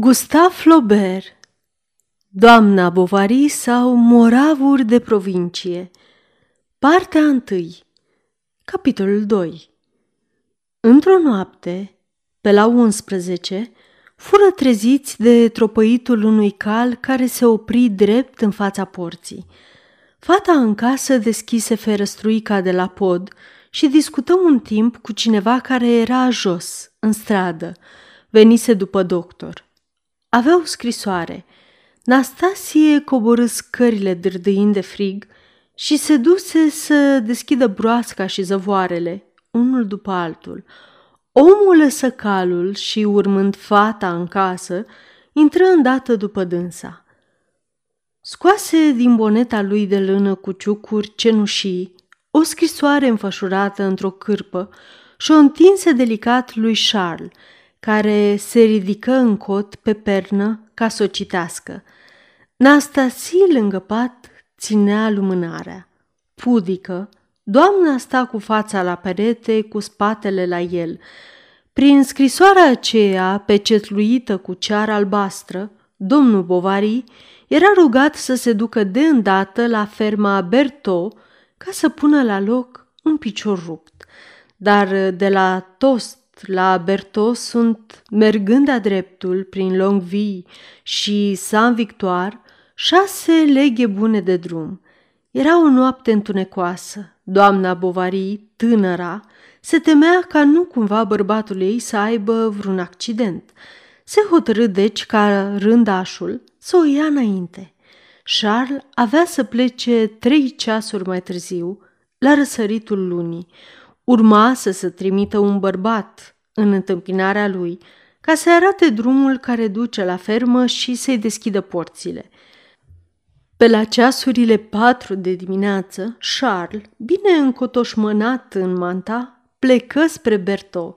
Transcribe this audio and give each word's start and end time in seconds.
Gustave 0.00 0.54
Flaubert 0.54 1.36
Doamna 2.28 2.90
Bovary 2.90 3.48
sau 3.48 3.94
Moravuri 3.94 4.84
de 4.84 4.98
provincie 4.98 5.90
Partea 6.78 7.20
1 7.20 7.42
Capitolul 8.64 9.26
2 9.26 9.70
Într-o 10.80 11.18
noapte, 11.18 11.98
pe 12.40 12.52
la 12.52 12.66
11, 12.66 13.72
fură 14.16 14.50
treziți 14.56 15.22
de 15.22 15.48
tropăitul 15.48 16.22
unui 16.24 16.50
cal 16.50 16.94
care 16.94 17.26
se 17.26 17.44
opri 17.44 17.88
drept 17.88 18.40
în 18.40 18.50
fața 18.50 18.84
porții. 18.84 19.46
Fata 20.18 20.52
în 20.52 20.74
casă 20.74 21.18
deschise 21.18 21.74
ferăstruica 21.74 22.60
de 22.60 22.72
la 22.72 22.86
pod 22.86 23.28
și 23.70 23.86
discută 23.86 24.34
un 24.44 24.58
timp 24.58 24.96
cu 24.96 25.12
cineva 25.12 25.58
care 25.58 25.90
era 25.90 26.30
jos, 26.30 26.90
în 26.98 27.12
stradă. 27.12 27.72
Venise 28.30 28.74
după 28.74 29.02
doctor– 29.02 29.68
avea 30.30 30.56
o 30.56 30.64
scrisoare. 30.64 31.44
Nastasie 32.04 33.00
coborâ 33.00 33.46
scările 33.46 34.14
dârdâind 34.14 34.72
de 34.72 34.80
frig 34.80 35.26
și 35.74 35.96
se 35.96 36.16
duse 36.16 36.68
să 36.68 37.20
deschidă 37.24 37.66
broasca 37.66 38.26
și 38.26 38.42
zăvoarele, 38.42 39.24
unul 39.50 39.86
după 39.86 40.10
altul. 40.10 40.64
Omul 41.32 41.76
lăsă 41.76 42.10
calul 42.10 42.74
și, 42.74 43.04
urmând 43.04 43.56
fata 43.56 44.14
în 44.14 44.26
casă, 44.26 44.84
intră 45.32 45.64
îndată 45.64 46.16
după 46.16 46.44
dânsa. 46.44 47.04
Scoase 48.20 48.92
din 48.92 49.16
boneta 49.16 49.62
lui 49.62 49.86
de 49.86 50.00
lână 50.00 50.34
cu 50.34 50.52
ciucuri 50.52 51.14
cenușii 51.14 51.94
o 52.30 52.42
scrisoare 52.42 53.06
înfășurată 53.06 53.82
într-o 53.82 54.10
cârpă 54.10 54.70
și 55.18 55.30
o 55.30 55.34
întinse 55.34 55.92
delicat 55.92 56.54
lui 56.54 56.76
Charles, 56.90 57.30
care 57.80 58.36
se 58.36 58.60
ridică 58.60 59.12
în 59.12 59.36
cot 59.36 59.74
pe 59.74 59.92
pernă 59.94 60.60
ca 60.74 60.88
să 60.88 61.02
o 61.02 61.06
citească. 61.06 61.82
Nastasie 62.56 63.52
lângă 63.52 63.78
pat 63.78 64.26
ținea 64.58 65.10
lumânarea. 65.10 65.88
Pudică, 66.34 67.08
doamna 67.42 67.98
sta 67.98 68.24
cu 68.24 68.38
fața 68.38 68.82
la 68.82 68.94
perete, 68.94 69.62
cu 69.62 69.80
spatele 69.80 70.46
la 70.46 70.60
el. 70.60 70.98
Prin 71.72 72.02
scrisoarea 72.02 72.70
aceea, 72.70 73.42
pecetluită 73.46 74.36
cu 74.36 74.54
ceară 74.54 74.92
albastră, 74.92 75.70
domnul 75.96 76.42
Bovary 76.42 77.04
era 77.48 77.66
rugat 77.74 78.14
să 78.14 78.34
se 78.34 78.52
ducă 78.52 78.84
de 78.84 79.00
îndată 79.00 79.66
la 79.66 79.84
ferma 79.84 80.40
Berto 80.40 81.12
ca 81.56 81.70
să 81.70 81.88
pună 81.88 82.22
la 82.22 82.40
loc 82.40 82.86
un 83.02 83.16
picior 83.16 83.64
rupt. 83.64 84.04
Dar 84.56 85.10
de 85.10 85.28
la 85.28 85.74
tost 85.78 86.19
la 86.46 86.76
Bertot 86.78 87.36
sunt, 87.36 88.02
mergând 88.10 88.68
a 88.68 88.78
dreptul 88.78 89.44
prin 89.44 89.76
Longvie 89.76 90.42
și 90.82 91.34
Saint-Victoire, 91.34 92.40
șase 92.74 93.32
leghe 93.32 93.86
bune 93.86 94.20
de 94.20 94.36
drum. 94.36 94.80
Era 95.30 95.62
o 95.62 95.68
noapte 95.68 96.12
întunecoasă. 96.12 97.12
Doamna 97.22 97.74
Bovary, 97.74 98.48
tânăra, 98.56 99.20
se 99.60 99.78
temea 99.78 100.20
ca 100.28 100.44
nu 100.44 100.64
cumva 100.64 101.04
bărbatul 101.04 101.60
ei 101.60 101.78
să 101.78 101.96
aibă 101.96 102.48
vreun 102.48 102.78
accident. 102.78 103.50
Se 104.04 104.20
hotărâ 104.30 104.66
deci 104.66 105.06
ca 105.06 105.56
rândașul 105.58 106.42
să 106.58 106.76
o 106.76 106.84
ia 106.84 107.04
înainte. 107.04 107.74
Charles 108.40 108.82
avea 108.94 109.24
să 109.24 109.44
plece 109.44 110.06
trei 110.06 110.54
ceasuri 110.54 111.06
mai 111.06 111.22
târziu, 111.22 111.78
la 112.18 112.34
răsăritul 112.34 113.08
lunii, 113.08 113.46
Urma 114.04 114.54
să 114.54 114.70
se 114.70 114.88
trimită 114.88 115.38
un 115.38 115.58
bărbat 115.58 116.36
în 116.54 116.72
întâmpinarea 116.72 117.48
lui, 117.48 117.78
ca 118.20 118.34
să 118.34 118.50
arate 118.52 118.88
drumul 118.88 119.38
care 119.38 119.68
duce 119.68 120.04
la 120.04 120.16
fermă 120.16 120.66
și 120.66 120.94
să-i 120.94 121.18
deschidă 121.18 121.60
porțile. 121.60 122.30
Pe 123.56 123.68
la 123.68 123.84
ceasurile 123.84 124.56
patru 124.56 125.14
de 125.14 125.34
dimineață, 125.34 126.16
Charles, 126.38 126.82
bine 126.96 127.30
încotoșmănat 127.38 128.54
în 128.54 128.72
manta, 128.72 129.40
plecă 129.58 130.06
spre 130.06 130.36
Berto. 130.36 130.96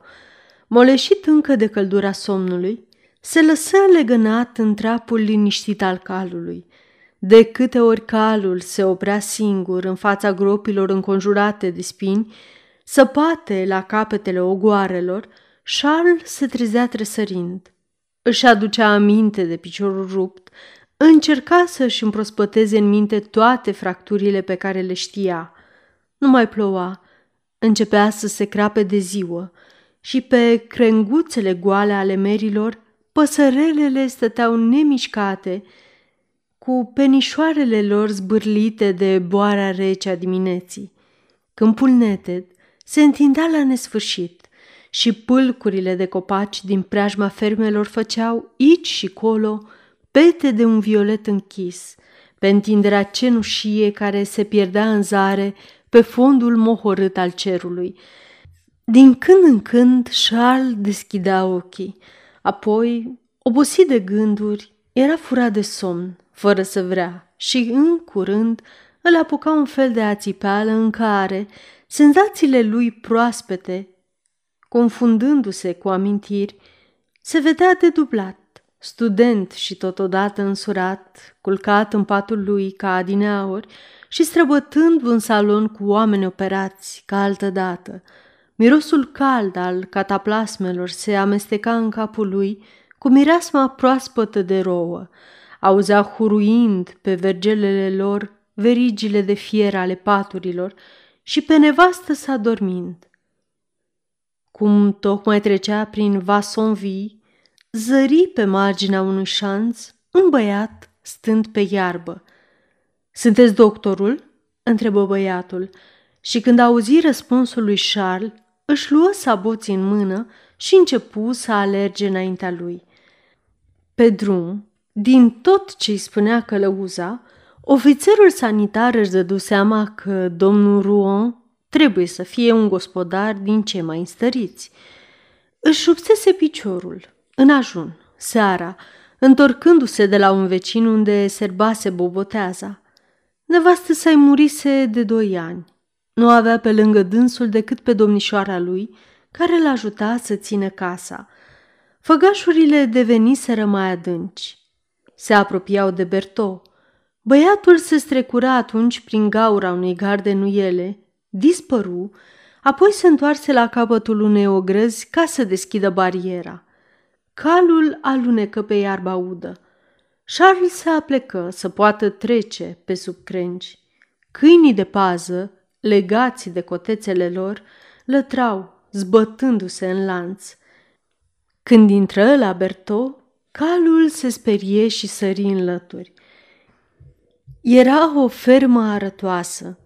Moleșit 0.67 1.25
încă 1.25 1.55
de 1.55 1.67
căldura 1.67 2.11
somnului, 2.11 2.87
se 3.21 3.41
lăsă 3.41 3.77
legănat 3.93 4.57
în 4.57 4.75
trapul 4.75 5.19
liniștit 5.19 5.81
al 5.81 5.97
calului. 5.97 6.65
De 7.19 7.43
câte 7.43 7.79
ori 7.79 8.05
calul 8.05 8.59
se 8.59 8.83
oprea 8.83 9.19
singur 9.19 9.83
în 9.83 9.95
fața 9.95 10.33
gropilor 10.33 10.89
înconjurate 10.89 11.69
de 11.69 11.81
spini, 11.81 12.33
Săpate 12.83 13.65
la 13.67 13.83
capetele 13.83 14.41
ogoarelor, 14.41 15.27
Charles 15.63 16.31
se 16.31 16.45
trezea 16.45 16.87
tresărind. 16.87 17.73
Își 18.21 18.45
aducea 18.45 18.93
aminte 18.93 19.43
de 19.43 19.57
piciorul 19.57 20.07
rupt, 20.11 20.49
încerca 20.97 21.63
să-și 21.67 22.03
împrospăteze 22.03 22.77
în 22.77 22.89
minte 22.89 23.19
toate 23.19 23.71
fracturile 23.71 24.41
pe 24.41 24.55
care 24.55 24.81
le 24.81 24.93
știa. 24.93 25.53
Nu 26.17 26.27
mai 26.27 26.49
ploua, 26.49 27.01
începea 27.59 28.09
să 28.09 28.27
se 28.27 28.45
crape 28.45 28.83
de 28.83 28.97
ziua 28.97 29.51
și 29.99 30.21
pe 30.21 30.57
crenguțele 30.67 31.53
goale 31.53 31.93
ale 31.93 32.15
merilor 32.15 32.81
păsărelele 33.11 34.07
stăteau 34.07 34.55
nemișcate, 34.55 35.63
cu 36.57 36.91
penișoarele 36.93 37.81
lor 37.81 38.09
zbârlite 38.09 38.91
de 38.91 39.19
boarea 39.19 39.71
rece 39.71 40.09
a 40.09 40.15
dimineții. 40.15 40.91
Câmpul 41.53 41.89
neted 41.89 42.45
se 42.93 43.01
întindea 43.01 43.47
la 43.51 43.63
nesfârșit 43.63 44.47
și 44.89 45.13
pâlcurile 45.13 45.95
de 45.95 46.05
copaci 46.05 46.63
din 46.63 46.81
preajma 46.81 47.27
fermelor 47.27 47.85
făceau 47.85 48.53
aici 48.59 48.87
și 48.87 49.07
colo 49.07 49.61
pete 50.11 50.51
de 50.51 50.65
un 50.65 50.79
violet 50.79 51.27
închis, 51.27 51.95
pe 52.39 52.47
întinderea 52.47 53.03
cenușie 53.03 53.91
care 53.91 54.23
se 54.23 54.43
pierdea 54.43 54.93
în 54.93 55.03
zare 55.03 55.55
pe 55.89 56.01
fondul 56.01 56.55
mohorât 56.55 57.17
al 57.17 57.29
cerului. 57.29 57.99
Din 58.83 59.13
când 59.13 59.43
în 59.43 59.61
când 59.61 60.09
Charles 60.29 60.73
deschidea 60.77 61.45
ochii, 61.45 61.97
apoi, 62.41 63.19
obosit 63.37 63.87
de 63.87 63.99
gânduri, 63.99 64.73
era 64.91 65.15
furat 65.15 65.53
de 65.53 65.61
somn, 65.61 66.17
fără 66.31 66.61
să 66.61 66.83
vrea, 66.83 67.33
și 67.35 67.69
în 67.73 67.97
curând 67.97 68.61
îl 69.01 69.15
apuca 69.15 69.51
un 69.51 69.65
fel 69.65 69.91
de 69.91 70.01
ațipeală 70.01 70.71
în 70.71 70.89
care 70.89 71.47
senzațiile 71.93 72.61
lui 72.61 72.91
proaspete, 72.91 73.89
confundându-se 74.69 75.73
cu 75.73 75.89
amintiri, 75.89 76.55
se 77.21 77.39
vedea 77.39 77.77
dublat, 77.93 78.63
student 78.77 79.51
și 79.51 79.75
totodată 79.75 80.41
însurat, 80.41 81.37
culcat 81.41 81.93
în 81.93 82.03
patul 82.03 82.43
lui 82.43 82.71
ca 82.71 82.95
adineauri 82.95 83.67
și 84.09 84.23
străbătând 84.23 85.01
un 85.01 85.19
salon 85.19 85.67
cu 85.67 85.85
oameni 85.85 86.25
operați 86.25 87.03
ca 87.05 87.23
altădată. 87.23 88.03
Mirosul 88.55 89.05
cald 89.05 89.55
al 89.55 89.85
cataplasmelor 89.85 90.89
se 90.89 91.15
amesteca 91.15 91.75
în 91.75 91.89
capul 91.89 92.29
lui 92.29 92.63
cu 92.97 93.09
mireasma 93.09 93.69
proaspătă 93.69 94.41
de 94.41 94.59
rouă. 94.59 95.07
Auzea 95.59 96.01
huruind 96.01 96.97
pe 97.01 97.15
vergelele 97.15 97.95
lor 97.95 98.31
verigile 98.53 99.21
de 99.21 99.33
fier 99.33 99.75
ale 99.75 99.95
paturilor 99.95 100.73
și 101.23 101.41
pe 101.41 101.57
nevastă 101.57 102.13
sa 102.13 102.37
dormind. 102.37 103.07
Cum 104.51 104.97
tocmai 104.99 105.41
trecea 105.41 105.85
prin 105.85 106.19
Vasonvie, 106.19 107.17
zări 107.71 108.27
pe 108.33 108.45
marginea 108.45 109.01
unui 109.01 109.25
șanț 109.25 109.93
un 110.11 110.29
băiat 110.29 110.89
stând 111.01 111.47
pe 111.47 111.59
iarbă. 111.69 112.23
Sunteți 113.11 113.53
doctorul?" 113.53 114.31
întrebă 114.63 115.05
băiatul 115.05 115.69
și 116.19 116.41
când 116.41 116.59
auzi 116.59 116.99
răspunsul 116.99 117.63
lui 117.63 117.79
Charles, 117.93 118.31
își 118.65 118.91
luă 118.91 119.09
saboții 119.13 119.73
în 119.73 119.85
mână 119.85 120.27
și 120.57 120.75
începu 120.75 121.31
să 121.31 121.51
alerge 121.51 122.07
înaintea 122.07 122.51
lui. 122.51 122.83
Pe 123.93 124.09
drum, 124.09 124.67
din 124.91 125.31
tot 125.31 125.75
ce 125.75 125.91
îi 125.91 125.97
spunea 125.97 126.41
călăuza, 126.41 127.21
Ofițerul 127.65 128.29
sanitar 128.29 128.95
își 128.95 129.09
dădu 129.09 129.37
seama 129.37 129.91
că 129.95 130.29
domnul 130.29 130.81
Rouen 130.81 131.35
trebuie 131.69 132.05
să 132.05 132.23
fie 132.23 132.51
un 132.51 132.69
gospodar 132.69 133.33
din 133.33 133.61
ce 133.61 133.81
mai 133.81 133.99
înstăriți. 133.99 134.71
Își 135.59 135.83
rupsese 135.87 136.31
piciorul, 136.31 137.01
în 137.35 137.49
ajun, 137.49 137.97
seara, 138.17 138.75
întorcându-se 139.19 140.05
de 140.05 140.17
la 140.17 140.31
un 140.31 140.47
vecin 140.47 140.85
unde 140.85 141.27
serbase 141.27 141.89
boboteaza. 141.89 142.81
Nevastă 143.45 143.93
sa-i 143.93 144.15
murise 144.15 144.85
de 144.85 145.03
doi 145.03 145.37
ani. 145.37 145.65
Nu 146.13 146.29
avea 146.29 146.59
pe 146.59 146.71
lângă 146.71 147.03
dânsul 147.03 147.49
decât 147.49 147.79
pe 147.79 147.93
domnișoara 147.93 148.59
lui, 148.59 148.95
care 149.31 149.61
l 149.63 149.67
ajuta 149.67 150.17
să 150.17 150.35
țină 150.35 150.69
casa. 150.69 151.27
Făgașurile 151.99 152.85
deveniseră 152.85 153.65
mai 153.65 153.91
adânci. 153.91 154.57
Se 155.15 155.33
apropiau 155.33 155.91
de 155.91 156.03
Bertot, 156.03 156.71
Băiatul 157.25 157.77
se 157.77 157.97
strecura 157.97 158.55
atunci 158.55 158.99
prin 158.99 159.29
gaura 159.29 159.71
unei 159.71 159.95
garde 159.95 160.33
nuiele, 160.33 160.99
dispăru, 161.29 162.11
apoi 162.61 162.91
se 162.91 163.07
întoarse 163.07 163.53
la 163.53 163.67
capătul 163.67 164.21
unei 164.21 164.47
ogrăzi 164.47 165.09
ca 165.09 165.25
să 165.25 165.43
deschidă 165.43 165.89
bariera. 165.89 166.63
calul 167.33 167.97
alunecă 168.01 168.61
pe 168.61 168.73
iarba 168.73 169.15
udă. 169.15 169.59
Charles 170.25 170.73
se 170.73 170.89
aplecă 170.89 171.49
să 171.51 171.69
poată 171.69 172.09
trece 172.09 172.77
pe 172.85 172.93
sub 172.93 173.15
crengi. 173.23 173.79
Câinii 174.31 174.73
de 174.73 174.83
pază, 174.83 175.51
legați 175.79 176.49
de 176.49 176.61
cotețele 176.61 177.29
lor, 177.29 177.63
lătrau, 178.05 178.81
zbătându-se 178.91 179.91
în 179.91 180.05
lanț. 180.05 180.55
Când 181.63 181.89
intră 181.89 182.35
la 182.35 182.53
Berto, 182.53 183.17
calul 183.51 184.09
se 184.09 184.29
sperie 184.29 184.87
și 184.87 185.07
sări 185.07 185.41
în 185.41 185.63
lături. 185.63 186.13
Era 187.63 188.21
o 188.23 188.27
fermă 188.27 188.81
arătoasă. 188.81 189.79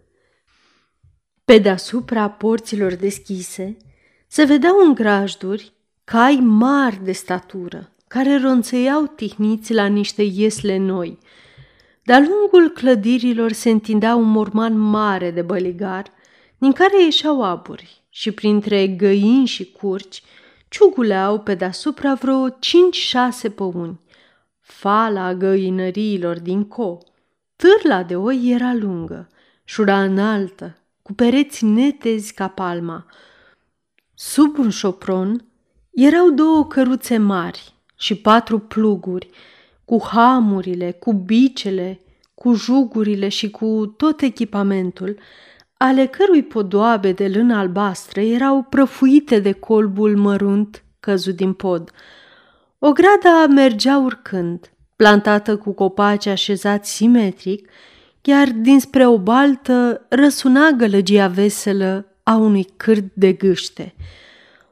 Pe 1.45 1.57
deasupra 1.57 2.29
porților 2.29 2.94
deschise 2.94 3.77
se 4.27 4.44
vedeau 4.44 4.79
în 4.85 4.94
grajduri 4.94 5.74
cai 6.03 6.35
mari 6.35 7.03
de 7.03 7.12
statură, 7.12 7.95
care 8.07 8.38
ronțăiau 8.38 9.06
tihniți 9.06 9.74
la 9.74 9.85
niște 9.85 10.24
iesle 10.24 10.77
noi. 10.77 11.18
De-a 12.03 12.19
lungul 12.19 12.69
clădirilor 12.69 13.51
se 13.51 13.69
întindea 13.69 14.15
un 14.15 14.29
morman 14.29 14.77
mare 14.77 15.31
de 15.31 15.41
băligar, 15.41 16.12
din 16.57 16.71
care 16.71 17.03
ieșeau 17.03 17.44
aburi 17.44 18.03
și 18.09 18.31
printre 18.31 18.88
găini 18.88 19.45
și 19.45 19.71
curci 19.71 20.24
ciuguleau 20.68 21.39
pe 21.39 21.56
deasupra 21.56 22.13
vreo 22.13 22.50
cinci-șase 22.50 23.50
păuni. 23.50 24.00
Fala 24.59 25.33
găinăriilor 25.33 26.39
din 26.39 26.63
co. 26.63 26.97
Târla 27.57 28.04
de 28.04 28.15
oi 28.15 28.50
era 28.50 28.74
lungă, 28.74 29.27
șura 29.63 30.04
înaltă, 30.04 30.77
cu 31.01 31.13
pereți 31.13 31.65
netezi 31.65 32.33
ca 32.33 32.48
palma. 32.48 33.06
Sub 34.13 34.57
un 34.57 34.69
șopron 34.69 35.45
erau 35.92 36.30
două 36.30 36.65
căruțe 36.65 37.18
mari 37.18 37.74
și 37.95 38.15
patru 38.15 38.59
pluguri, 38.59 39.30
cu 39.86 40.04
hamurile, 40.06 40.92
cu 40.92 41.13
bicele, 41.13 42.01
cu 42.33 42.54
jugurile 42.54 43.30
și 43.30 43.50
cu 43.50 43.94
tot 43.98 44.21
echipamentul, 44.21 45.19
ale 45.77 46.06
cărui 46.06 46.44
podoabe 46.44 47.12
de 47.12 47.27
lână 47.27 47.56
albastră 47.56 48.21
erau 48.21 48.63
prăfuite 48.63 49.39
de 49.39 49.51
colbul 49.51 50.18
mărunt 50.18 50.83
căzut 51.00 51.36
din 51.36 51.53
pod. 51.53 51.92
O 52.80 52.92
grada 52.92 53.48
mergea 53.48 53.98
urcând, 53.98 54.71
plantată 54.97 55.57
cu 55.57 55.71
copaci 55.71 56.25
așezați 56.25 56.91
simetric, 56.91 57.69
iar 58.21 58.47
dinspre 58.51 59.07
o 59.07 59.17
baltă 59.19 60.05
răsuna 60.09 60.69
gălăgia 60.69 61.27
veselă 61.27 62.05
a 62.23 62.35
unui 62.35 62.67
cârt 62.77 63.05
de 63.13 63.33
gâște. 63.33 63.95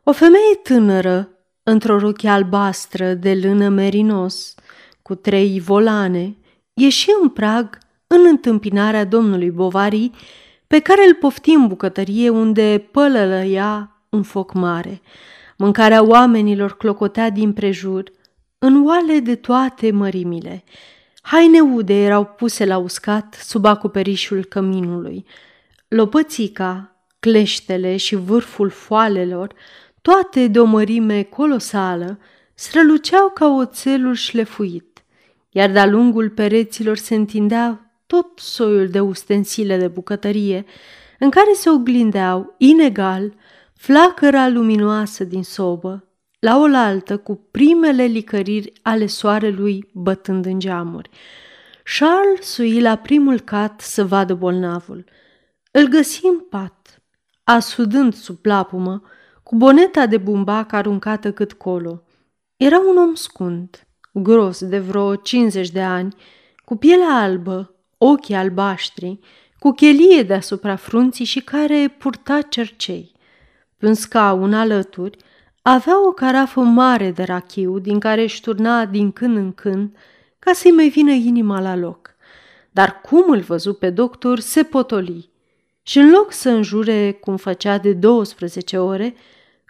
O 0.04 0.12
femeie 0.12 0.56
tânără, 0.64 1.30
într-o 1.64 2.00
rochie 2.00 2.30
albastră 2.30 3.14
de 3.14 3.40
lână 3.44 3.70
merinos, 3.70 4.56
cu 5.02 5.16
trei 5.16 5.60
volane, 5.60 6.38
ieși 6.74 7.10
în 7.22 7.30
prag 7.30 7.78
în 8.08 8.26
întâmpinarea 8.30 9.06
domnului 9.06 9.52
Bovary, 9.52 10.12
pe 10.68 10.80
care 10.80 11.08
îl 11.08 11.14
pofti 11.14 11.50
în 11.50 11.68
bucătărie 11.68 12.30
unde 12.30 12.88
pălălăia 12.92 14.00
un 14.10 14.24
foc 14.24 14.54
mare. 14.54 15.02
Mâncarea 15.58 16.04
oamenilor 16.04 16.78
clocotea 16.78 17.30
din 17.30 17.54
prejur, 17.54 18.12
în 18.66 18.86
oale 18.86 19.20
de 19.20 19.36
toate 19.36 19.92
mărimile. 19.92 20.64
Haine 21.22 21.60
ude 21.60 21.94
erau 21.94 22.26
puse 22.26 22.66
la 22.66 22.78
uscat 22.78 23.34
sub 23.34 23.66
acoperișul 23.66 24.46
căminului. 24.46 25.26
Lopățica, 25.88 26.96
cleștele 27.20 27.98
și 27.98 28.16
vârful 28.16 28.70
foalelor, 28.70 29.54
toate 30.02 30.48
de 30.48 30.60
o 30.60 30.64
mărime 30.64 31.24
colosală, 31.24 32.20
străluceau 32.54 33.30
ca 33.34 33.48
oțelul 33.48 34.14
șlefuit, 34.14 35.04
iar 35.50 35.72
de-a 35.72 35.86
lungul 35.86 36.30
pereților 36.30 36.98
se 36.98 37.16
întindea 37.16 37.96
tot 38.08 38.40
soiul 38.40 38.88
de 38.88 39.00
ustensile 39.00 39.78
de 39.78 39.88
bucătărie, 39.88 40.66
în 41.20 41.30
care 41.30 41.54
se 41.54 41.70
oglindeau, 41.70 42.56
inegal, 42.58 43.34
flacăra 43.74 44.48
luminoasă 44.48 45.24
din 45.24 45.44
sobă, 45.44 46.05
la 46.46 46.58
oaltă 46.58 47.18
cu 47.18 47.48
primele 47.52 48.04
licăriri 48.04 48.74
ale 48.82 49.06
soarelui 49.06 49.90
bătând 49.94 50.46
în 50.46 50.60
geamuri. 50.60 51.10
Charles 51.98 52.46
sui 52.46 52.82
la 52.82 52.96
primul 52.96 53.40
cat 53.40 53.82
să 53.82 54.06
vadă 54.06 54.34
bolnavul. 54.34 55.06
Îl 55.72 55.88
găsi 55.88 56.26
în 56.26 56.40
pat, 56.40 57.02
asudând 57.44 58.14
sub 58.14 58.36
plapumă, 58.36 59.02
cu 59.44 59.56
boneta 59.56 60.06
de 60.06 60.18
bumbac 60.18 60.74
aruncată 60.74 61.32
cât 61.32 61.54
colo. 61.54 62.04
Era 62.58 62.80
un 62.80 62.98
om 62.98 63.14
scund, 63.14 63.88
gros 64.14 64.66
de 64.66 64.80
vreo 64.80 65.16
50 65.16 65.70
de 65.70 65.82
ani, 65.82 66.16
cu 66.66 66.76
pielea 66.76 67.16
albă, 67.16 67.76
ochii 67.98 68.36
albaștri, 68.36 69.20
cu 69.60 69.72
chelie 69.72 70.24
deasupra 70.24 70.76
frunții 70.76 71.26
și 71.26 71.40
care 71.40 71.96
purta 71.98 72.42
cercei. 72.42 73.12
Pe 73.78 73.88
un 73.88 73.94
scaun 73.94 74.54
alături 74.54 75.18
avea 75.68 76.08
o 76.08 76.12
carafă 76.12 76.62
mare 76.62 77.12
de 77.12 77.24
rachiu 77.24 77.80
din 77.80 78.00
care 78.00 78.22
își 78.22 78.42
turna 78.42 78.86
din 78.86 79.12
când 79.12 79.38
în 79.38 79.54
când 79.54 79.98
ca 80.40 80.54
să-i 80.54 80.72
mai 80.72 80.90
vină 80.90 81.12
inima 81.12 81.60
la 81.62 81.76
loc. 81.76 82.16
Dar 82.72 83.02
cum 83.02 83.30
îl 83.30 83.40
văzu 83.40 83.74
pe 83.74 83.90
doctor, 83.90 84.40
se 84.40 84.64
potoli 84.64 85.30
și 85.82 85.98
în 85.98 86.10
loc 86.10 86.32
să 86.32 86.50
înjure 86.50 87.12
cum 87.12 87.38
făcea 87.38 87.78
de 87.78 87.94
12 87.94 88.78
ore, 88.78 89.16